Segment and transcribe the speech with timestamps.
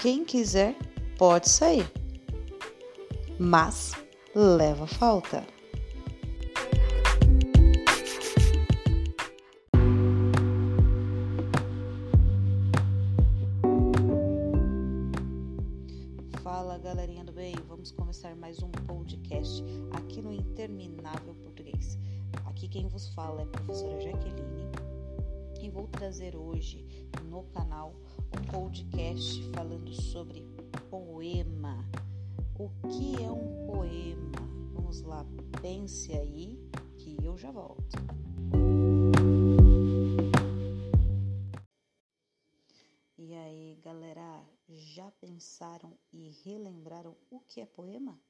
[0.00, 0.76] Quem quiser
[1.18, 1.84] pode sair,
[3.36, 3.90] mas
[4.32, 5.44] leva falta.
[16.44, 21.98] Fala galerinha do bem, vamos começar mais um podcast aqui no Interminável Português.
[22.46, 24.70] Aqui quem vos fala é a professora Jaqueline
[25.60, 26.86] e vou trazer hoje
[27.24, 27.94] no canal
[28.36, 30.44] um podcast falando sobre
[30.88, 31.84] poema.
[32.58, 34.32] O que é um poema?
[34.72, 35.24] Vamos lá,
[35.60, 36.58] pense aí
[36.96, 37.96] que eu já volto.
[43.16, 48.20] E aí, galera, já pensaram e relembraram o que é poema?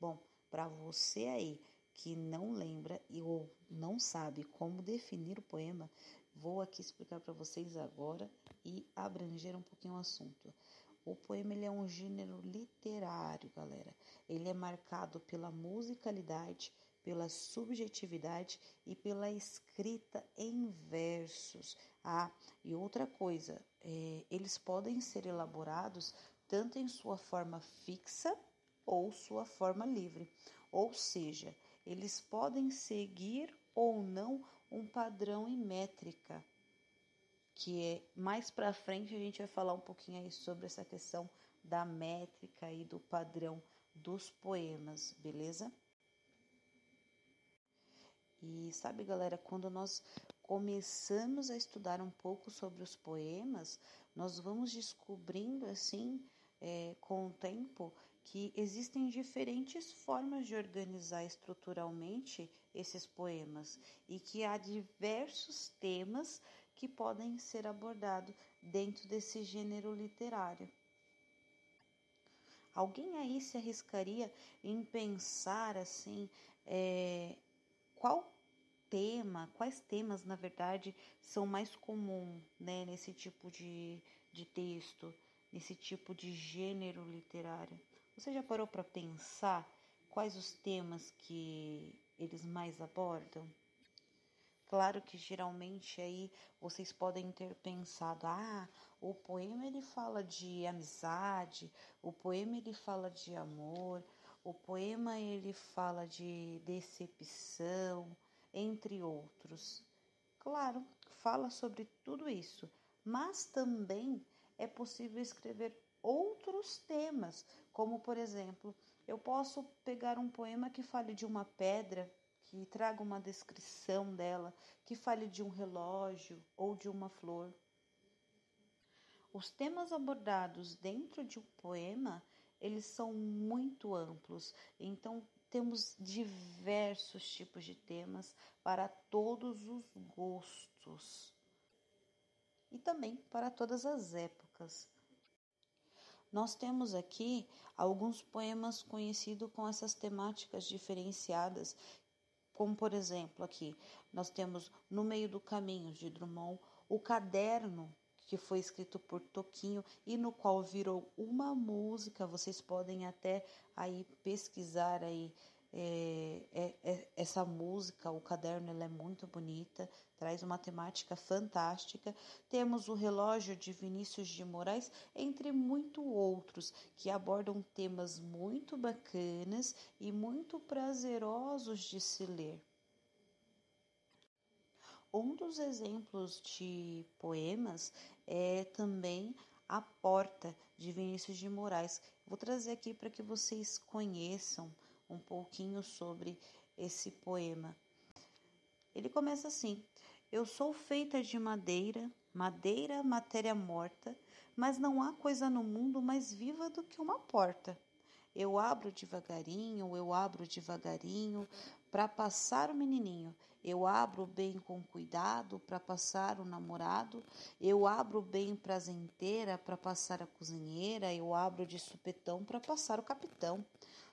[0.00, 0.18] Bom,
[0.50, 1.60] para você aí
[1.98, 5.90] que não lembra ou não sabe como definir o poema,
[6.34, 8.30] vou aqui explicar para vocês agora
[8.64, 10.54] e abranger um pouquinho o assunto.
[11.04, 13.92] O poema ele é um gênero literário, galera.
[14.28, 16.72] Ele é marcado pela musicalidade,
[17.02, 21.76] pela subjetividade e pela escrita em versos.
[22.04, 22.30] Ah,
[22.64, 26.14] e outra coisa, é, eles podem ser elaborados
[26.46, 28.36] tanto em sua forma fixa
[28.86, 30.30] ou sua forma livre.
[30.70, 31.56] Ou seja,
[31.90, 36.44] eles podem seguir ou não um padrão e métrica
[37.58, 41.28] que é mais para frente a gente vai falar um pouquinho aí sobre essa questão
[41.64, 43.60] da métrica e do padrão
[43.92, 45.72] dos poemas, beleza?
[48.40, 50.00] E sabe, galera, quando nós
[50.40, 53.80] começamos a estudar um pouco sobre os poemas,
[54.14, 56.24] nós vamos descobrindo assim,
[56.60, 57.92] é, com o tempo,
[58.30, 66.42] que existem diferentes formas de organizar estruturalmente esses poemas e que há diversos temas
[66.74, 70.68] que podem ser abordados dentro desse gênero literário.
[72.74, 74.30] Alguém aí se arriscaria
[74.62, 76.28] em pensar assim,
[76.66, 77.34] é,
[77.94, 78.30] qual
[78.90, 85.14] tema, quais temas, na verdade, são mais comuns né, nesse tipo de, de texto,
[85.50, 87.80] nesse tipo de gênero literário?
[88.18, 89.64] Você já parou para pensar
[90.10, 93.48] quais os temas que eles mais abordam?
[94.66, 96.28] Claro que geralmente aí
[96.60, 98.68] vocês podem ter pensado, ah,
[99.00, 101.70] o poema ele fala de amizade,
[102.02, 104.02] o poema ele fala de amor,
[104.42, 108.10] o poema ele fala de decepção,
[108.52, 109.84] entre outros.
[110.40, 110.84] Claro,
[111.22, 112.68] fala sobre tudo isso,
[113.04, 114.20] mas também
[114.58, 117.44] é possível escrever outros temas,
[117.78, 118.74] como por exemplo,
[119.06, 122.12] eu posso pegar um poema que fale de uma pedra
[122.46, 124.52] que traga uma descrição dela,
[124.84, 127.54] que fale de um relógio ou de uma flor.
[129.32, 132.20] Os temas abordados dentro de um poema,
[132.60, 139.86] eles são muito amplos, então temos diversos tipos de temas para todos os
[140.16, 141.32] gostos
[142.72, 144.88] e também para todas as épocas.
[146.32, 151.76] Nós temos aqui alguns poemas conhecidos com essas temáticas diferenciadas
[152.58, 153.72] como por exemplo, aqui
[154.12, 157.94] nós temos No Meio do Caminho de Drummond, o caderno
[158.26, 162.26] que foi escrito por Toquinho e no qual virou uma música.
[162.26, 163.46] Vocês podem até
[163.76, 165.32] aí pesquisar aí
[165.72, 172.14] é, é, é, essa música, o caderno, ela é muito bonita, traz uma temática fantástica.
[172.48, 179.74] Temos o relógio de Vinícius de Moraes, entre muito outros, que abordam temas muito bacanas
[180.00, 182.60] e muito prazerosos de se ler.
[185.12, 187.92] Um dos exemplos de poemas
[188.26, 189.34] é também
[189.68, 192.00] A Porta, de Vinícius de Moraes.
[192.26, 194.70] Vou trazer aqui para que vocês conheçam
[195.08, 196.38] um pouquinho sobre
[196.76, 197.76] esse poema.
[198.94, 199.84] Ele começa assim:
[200.30, 204.16] Eu sou feita de madeira, madeira, matéria morta,
[204.56, 207.78] mas não há coisa no mundo mais viva do que uma porta.
[208.34, 211.48] Eu abro devagarinho, eu abro devagarinho
[211.90, 213.34] para passar o menininho.
[213.64, 217.24] Eu abro bem com cuidado para passar o namorado.
[217.60, 221.12] Eu abro bem prazenteira para passar a cozinheira.
[221.12, 223.64] Eu abro de supetão para passar o capitão.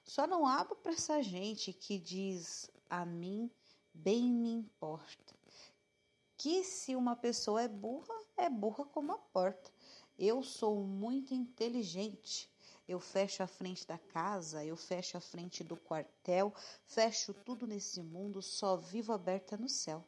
[0.05, 3.49] Só não abro para essa gente que diz a mim
[3.91, 5.33] bem me importa.
[6.37, 9.71] Que se uma pessoa é burra, é burra como a porta.
[10.17, 12.47] Eu sou muito inteligente.
[12.87, 16.53] Eu fecho a frente da casa, eu fecho a frente do quartel,
[16.85, 20.05] fecho tudo nesse mundo, só vivo aberta no céu.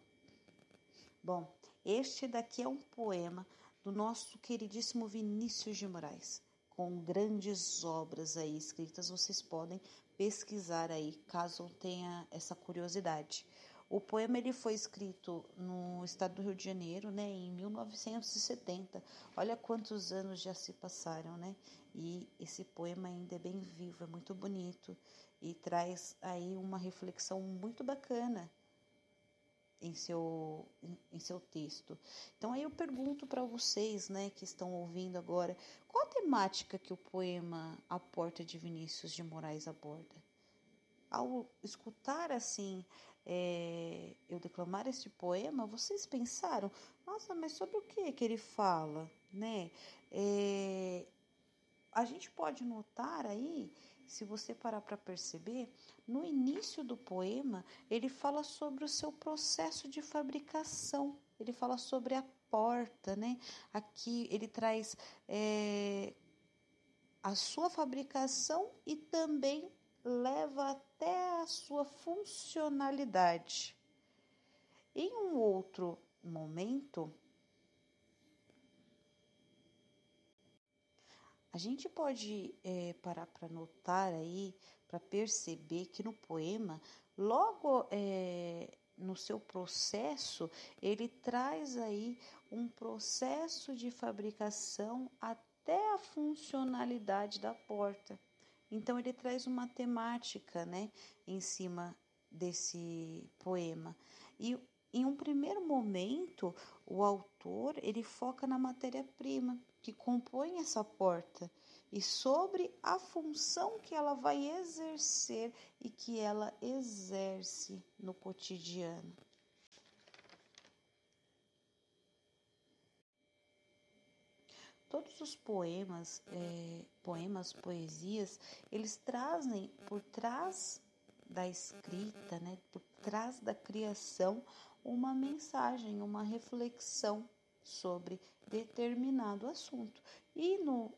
[1.23, 1.51] Bom,
[1.83, 3.47] este daqui é um poema
[3.83, 6.46] do nosso queridíssimo Vinícius de Moraes
[6.77, 9.81] com grandes obras aí escritas, vocês podem
[10.15, 13.47] pesquisar aí, caso tenha essa curiosidade.
[13.89, 19.03] O poema ele foi escrito no estado do Rio de Janeiro, né, em 1970.
[19.35, 21.55] Olha quantos anos já se passaram, né?
[21.95, 24.95] E esse poema ainda é bem vivo, é muito bonito
[25.41, 28.51] e traz aí uma reflexão muito bacana
[29.81, 30.65] em seu,
[31.11, 31.97] em, seu texto.
[32.37, 35.55] Então aí eu pergunto para vocês, né, que estão ouvindo agora,
[35.87, 40.15] qual a temática que o poema A Porta de Vinícius de Moraes aborda?
[41.09, 42.83] Ao escutar assim
[43.25, 46.71] é, eu declamar este poema, vocês pensaram,
[47.05, 49.69] nossa, mas sobre o que que ele fala, né?
[50.11, 51.05] É,
[51.91, 53.71] a gente pode notar aí
[54.07, 55.69] se você parar para perceber,
[56.07, 62.15] no início do poema, ele fala sobre o seu processo de fabricação, ele fala sobre
[62.15, 63.37] a porta, né?
[63.73, 64.95] Aqui ele traz
[65.27, 66.13] é,
[67.21, 69.69] a sua fabricação e também
[70.03, 73.75] leva até a sua funcionalidade.
[74.95, 77.13] Em um outro momento,
[81.57, 84.53] A gente pode é, parar para notar aí,
[84.87, 86.79] para perceber que no poema,
[87.17, 92.15] logo é, no seu processo, ele traz aí
[92.51, 98.19] um processo de fabricação até a funcionalidade da porta.
[98.69, 100.91] Então ele traz uma temática, né,
[101.25, 101.97] em cima
[102.29, 103.97] desse poema.
[104.39, 104.59] E
[104.93, 106.55] em um primeiro momento,
[106.85, 111.49] o autor ele foca na matéria-prima, que compõe essa porta
[111.91, 119.15] e sobre a função que ela vai exercer e que ela exerce no cotidiano.
[124.89, 128.39] Todos os poemas, é, poemas, poesias,
[128.71, 130.81] eles trazem por trás
[131.29, 134.41] da escrita, né, por trás da criação,
[134.83, 137.27] uma mensagem, uma reflexão
[137.67, 140.01] sobre determinado assunto.
[140.35, 140.91] E no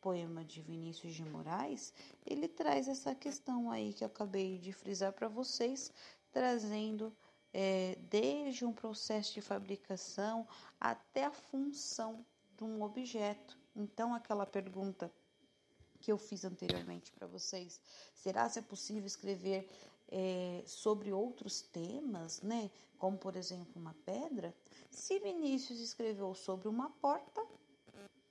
[0.00, 1.92] poema de Vinícius de Moraes,
[2.26, 5.92] ele traz essa questão aí que eu acabei de frisar para vocês,
[6.32, 7.14] trazendo
[7.52, 10.46] é, desde um processo de fabricação
[10.80, 12.24] até a função
[12.56, 13.58] de um objeto.
[13.76, 15.12] Então, aquela pergunta
[16.00, 17.80] que eu fiz anteriormente para vocês,
[18.14, 19.68] será se é possível escrever
[20.08, 22.70] é, sobre outros temas, né?
[23.00, 24.54] Como por exemplo uma pedra.
[24.90, 27.42] Se Vinícius escreveu sobre uma porta,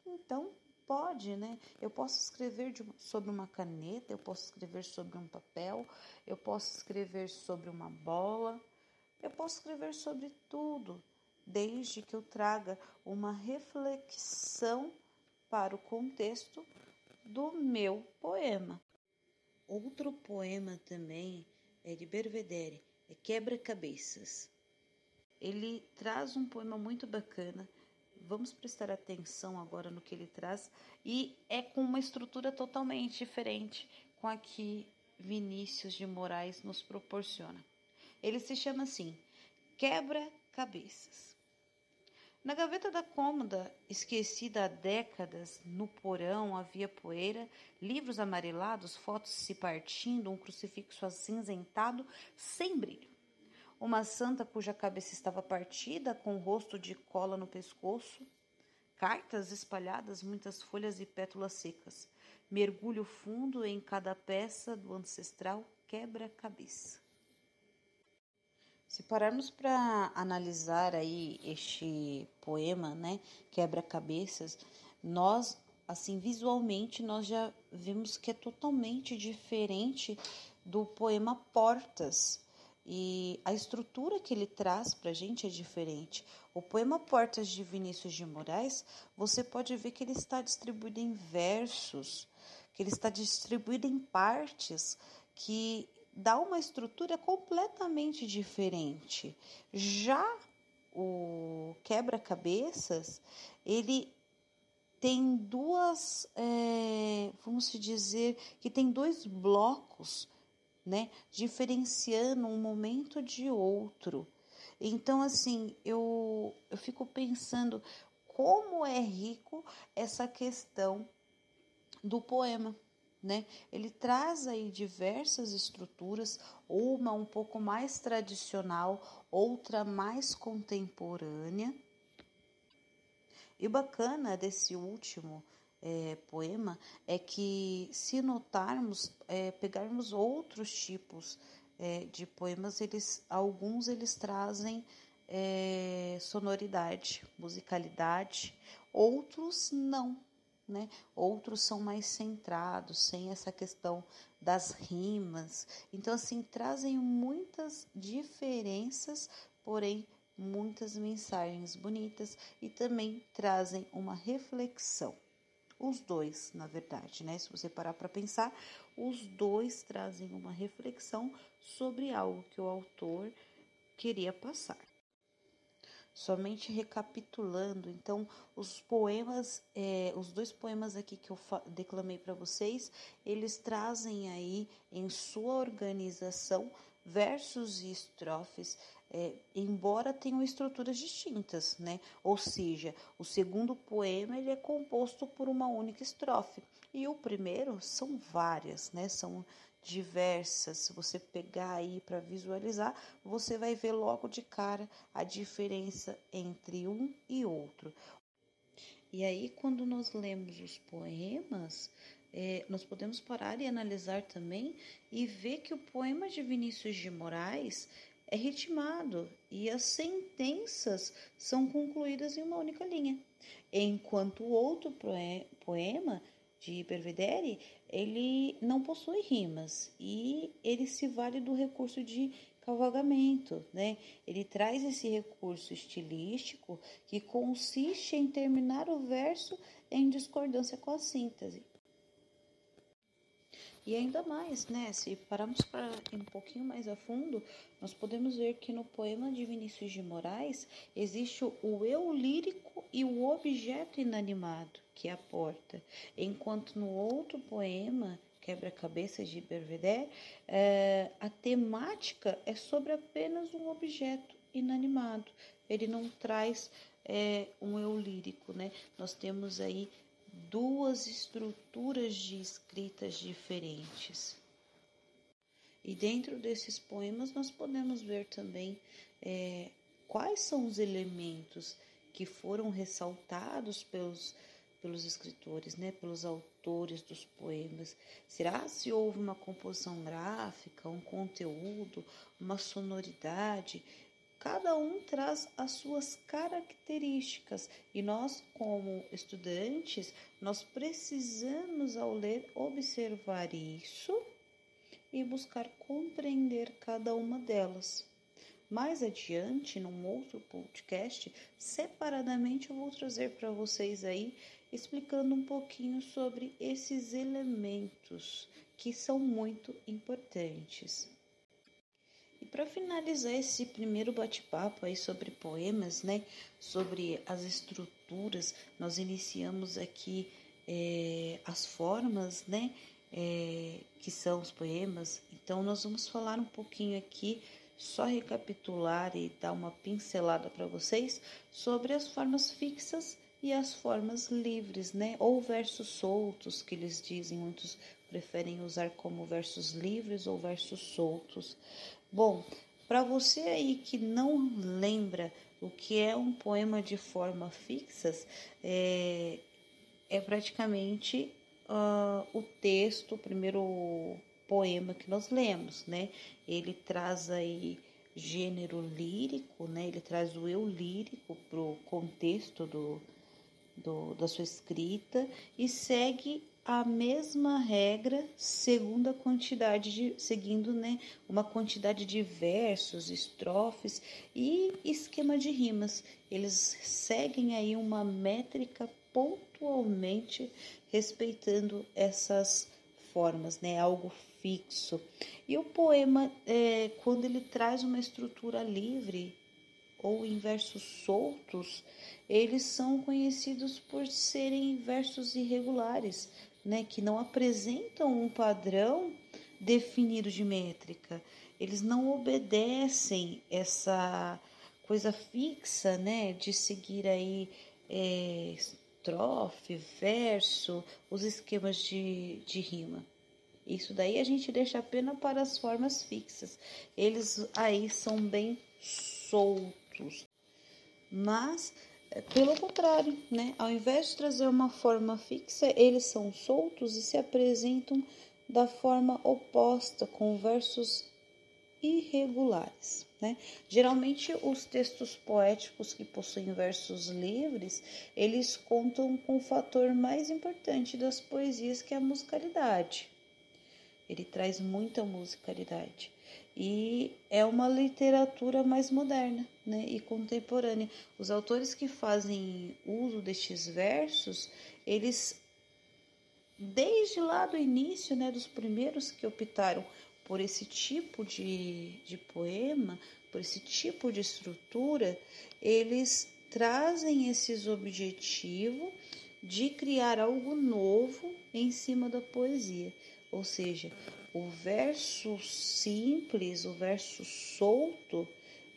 [0.06, 0.54] então
[0.86, 1.60] pode, né?
[1.82, 5.88] Eu posso escrever de, sobre uma caneta, eu posso escrever sobre um papel,
[6.28, 8.62] eu posso escrever sobre uma bola,
[9.24, 11.04] eu posso escrever sobre tudo,
[11.48, 14.94] desde que eu traga uma reflexão
[15.50, 16.64] para o contexto
[17.26, 18.80] do meu poema.
[19.68, 21.44] Outro poema também
[21.84, 24.59] é de Bervedere, é Quebra-Cabeças.
[25.42, 27.68] Ele traz um poema muito bacana.
[28.22, 30.70] Vamos prestar atenção agora no que ele traz
[31.06, 34.88] e é com uma estrutura totalmente diferente com a que
[35.18, 37.64] Vinícius de Moraes nos proporciona.
[38.22, 39.18] Ele se chama assim:
[39.78, 41.30] Quebra-Cabeças.
[42.42, 47.50] Na gaveta da cômoda, esquecida há décadas, no porão havia poeira,
[47.82, 53.09] livros amarelados, fotos se partindo, um crucifixo acinzentado, sem brilho.
[53.80, 58.28] Uma santa cuja cabeça estava partida, com rosto de cola no pescoço,
[58.98, 62.10] cartas espalhadas, muitas folhas e pétalas secas.
[62.52, 67.00] Mergulho fundo em cada peça do ancestral quebra-cabeça.
[68.86, 73.20] Se pararmos para analisar aí este poema, né,
[73.52, 74.58] Quebra-cabeças,
[75.02, 75.58] nós
[75.88, 80.18] assim visualmente nós já vimos que é totalmente diferente
[80.66, 82.42] do poema Portas.
[82.92, 86.26] E a estrutura que ele traz para a gente é diferente.
[86.56, 88.84] O poema Portas de Vinícius de Moraes,
[89.16, 92.28] você pode ver que ele está distribuído em versos,
[92.74, 94.98] que ele está distribuído em partes
[95.36, 99.38] que dá uma estrutura completamente diferente.
[99.72, 100.26] Já
[100.92, 103.22] o quebra-cabeças,
[103.64, 104.12] ele
[105.00, 110.28] tem duas, é, vamos dizer, que tem dois blocos,
[110.90, 114.28] né, diferenciando um momento de outro.
[114.82, 117.82] Então, assim, eu, eu fico pensando
[118.26, 119.64] como é rico
[119.96, 121.08] essa questão
[122.04, 122.76] do poema
[123.22, 123.46] né?
[123.72, 131.74] Ele traz aí diversas estruturas, uma um pouco mais tradicional, outra mais contemporânea.
[133.60, 135.44] E o bacana desse último
[135.82, 141.38] é, poema é que, se notarmos, é, pegarmos outros tipos
[141.78, 144.84] é, de poemas, eles, alguns eles trazem
[145.28, 148.58] é, sonoridade, musicalidade,
[148.92, 150.18] outros não,
[150.68, 150.90] né?
[151.16, 154.04] Outros são mais centrados, sem essa questão
[154.40, 155.68] das rimas.
[155.92, 159.30] Então, assim, trazem muitas diferenças,
[159.64, 160.08] porém
[160.38, 165.16] muitas mensagens bonitas e também trazem uma reflexão.
[165.80, 167.38] Os dois, na verdade, né?
[167.38, 168.54] Se você parar para pensar,
[168.98, 173.32] os dois trazem uma reflexão sobre algo que o autor
[173.96, 174.78] queria passar.
[176.14, 182.92] Somente recapitulando, então, os poemas, é, os dois poemas aqui que eu declamei para vocês,
[183.26, 186.70] eles trazem aí em sua organização
[187.06, 188.78] versos e estrofes
[189.12, 192.00] é, embora tenham estruturas distintas, né?
[192.24, 196.62] Ou seja, o segundo poema ele é composto por uma única estrofe
[196.94, 199.10] e o primeiro são várias, né?
[199.10, 199.46] São
[199.84, 200.78] diversas.
[200.78, 206.88] Se você pegar aí para visualizar, você vai ver logo de cara a diferença entre
[206.88, 207.94] um e outro.
[209.12, 211.90] E aí, quando nós lemos os poemas,
[212.32, 214.76] é, nós podemos parar e analisar também
[215.12, 217.88] e ver que o poema de Vinícius de Moraes
[218.32, 223.20] é ritmado e as sentenças são concluídas em uma única linha,
[223.74, 224.94] enquanto o outro
[225.66, 226.22] poema
[226.60, 227.60] de Belvedere
[227.90, 232.32] ele não possui rimas e ele se vale do recurso de
[232.62, 233.98] cavalgamento, né?
[234.28, 239.58] Ele traz esse recurso estilístico que consiste em terminar o verso
[239.90, 241.64] em discordância com a síntese.
[243.90, 244.94] E ainda mais, né?
[244.94, 247.42] Se pararmos para um pouquinho mais a fundo,
[247.82, 253.04] nós podemos ver que no poema de Vinícius de Moraes existe o eu lírico e
[253.04, 255.82] o objeto inanimado, que é a porta,
[256.16, 260.08] enquanto no outro poema Quebra-cabeças de Belvedere,
[260.48, 265.32] é, a temática é sobre apenas um objeto inanimado.
[265.68, 266.70] Ele não traz
[267.04, 268.72] é, um eu lírico, né?
[269.00, 269.90] Nós temos aí
[270.50, 274.36] duas estruturas de escritas diferentes.
[275.84, 278.80] E dentro desses poemas nós podemos ver também
[279.22, 279.70] é,
[280.08, 281.76] quais são os elementos
[282.14, 284.36] que foram ressaltados pelos,
[284.82, 287.96] pelos escritores, né, pelos autores dos poemas.
[288.28, 292.04] Será se houve uma composição gráfica, um conteúdo,
[292.40, 293.84] uma sonoridade?
[294.40, 303.54] Cada um traz as suas características e nós, como estudantes, nós precisamos ao ler observar
[303.54, 304.18] isso
[305.12, 308.08] e buscar compreender cada uma delas.
[308.70, 314.34] Mais adiante, num outro podcast, separadamente eu vou trazer para vocês aí
[314.72, 321.10] explicando um pouquinho sobre esses elementos que são muito importantes.
[322.42, 326.24] E para finalizar esse primeiro bate-papo aí sobre poemas, né,
[326.60, 330.32] sobre as estruturas, nós iniciamos aqui
[330.68, 332.74] é, as formas, né,
[333.12, 335.22] é, que são os poemas.
[335.34, 337.42] Então nós vamos falar um pouquinho aqui,
[337.76, 344.28] só recapitular e dar uma pincelada para vocês sobre as formas fixas e as formas
[344.30, 347.78] livres, né, ou versos soltos que eles dizem, muitos
[348.10, 351.56] preferem usar como versos livres ou versos soltos.
[352.12, 352.44] Bom,
[352.88, 358.26] para você aí que não lembra o que é um poema de forma fixas,
[358.64, 359.40] é,
[360.10, 361.32] é praticamente
[361.70, 366.10] uh, o texto, o primeiro poema que nós lemos, né?
[366.48, 367.78] Ele traz aí
[368.16, 369.88] gênero lírico, né?
[369.88, 373.02] Ele traz o eu lírico pro contexto do,
[373.78, 381.00] do, da sua escrita e segue a mesma regra segundo a quantidade de, seguindo né,
[381.28, 384.00] uma quantidade de versos, estrofes
[384.36, 386.04] e esquema de rimas.
[386.30, 390.52] Eles seguem aí uma métrica pontualmente
[390.92, 392.68] respeitando essas
[393.12, 393.80] formas, né?
[393.80, 395.02] Algo fixo.
[395.48, 399.36] E o poema, é, quando ele traz uma estrutura livre
[400.02, 401.84] ou em versos soltos,
[402.30, 406.30] eles são conhecidos por serem versos irregulares,
[406.64, 409.14] né, que não apresentam um padrão
[409.60, 411.22] definido de métrica.
[411.60, 414.40] Eles não obedecem essa
[414.88, 417.50] coisa fixa, né, de seguir aí
[417.90, 423.06] é, estrofe, verso, os esquemas de, de rima.
[423.66, 426.58] Isso daí a gente deixa apenas para as formas fixas.
[426.98, 430.28] Eles aí são bem soltos.
[431.12, 431.74] Mas
[432.34, 433.54] pelo contrário, né?
[433.58, 438.04] Ao invés de trazer uma forma fixa, eles são soltos e se apresentam
[438.48, 441.06] da forma oposta, com versos
[441.84, 443.06] irregulares.
[443.22, 443.38] Né?
[443.68, 447.84] Geralmente, os textos poéticos que possuem versos livres,
[448.16, 453.08] eles contam com o fator mais importante das poesias, que é a musicalidade.
[454.10, 456.12] Ele traz muita musicalidade
[456.62, 460.92] e é uma literatura mais moderna né, e contemporânea.
[461.18, 464.52] Os autores que fazem uso destes versos,
[464.86, 465.42] eles,
[466.58, 469.86] desde lá do início, né, dos primeiros que optaram
[470.26, 473.00] por esse tipo de, de poema,
[473.32, 475.18] por esse tipo de estrutura,
[475.62, 478.92] eles trazem esses objetivos
[479.42, 482.94] de criar algo novo em cima da poesia.
[483.32, 483.92] Ou seja,
[484.34, 488.28] o verso simples, o verso solto,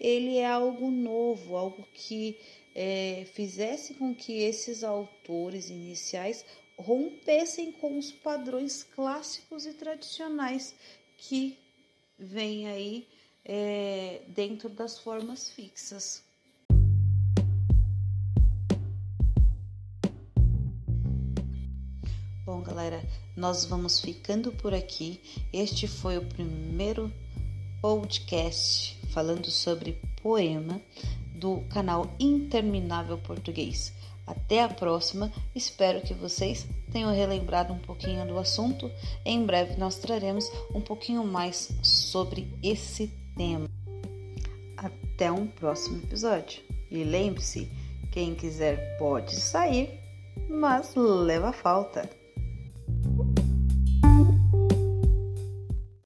[0.00, 2.38] ele é algo novo, algo que
[2.74, 6.44] é, fizesse com que esses autores iniciais
[6.76, 10.74] rompessem com os padrões clássicos e tradicionais
[11.18, 11.58] que
[12.18, 13.06] vem aí
[13.44, 16.24] é, dentro das formas fixas.
[22.62, 23.02] Galera,
[23.36, 25.20] nós vamos ficando por aqui.
[25.52, 27.12] Este foi o primeiro
[27.80, 30.80] podcast falando sobre poema
[31.34, 33.92] do canal Interminável Português.
[34.24, 35.32] Até a próxima.
[35.54, 38.88] Espero que vocês tenham relembrado um pouquinho do assunto.
[39.24, 43.68] Em breve nós traremos um pouquinho mais sobre esse tema.
[44.76, 46.62] Até um próximo episódio.
[46.88, 47.68] E lembre-se,
[48.12, 49.98] quem quiser pode sair,
[50.48, 52.21] mas leva falta.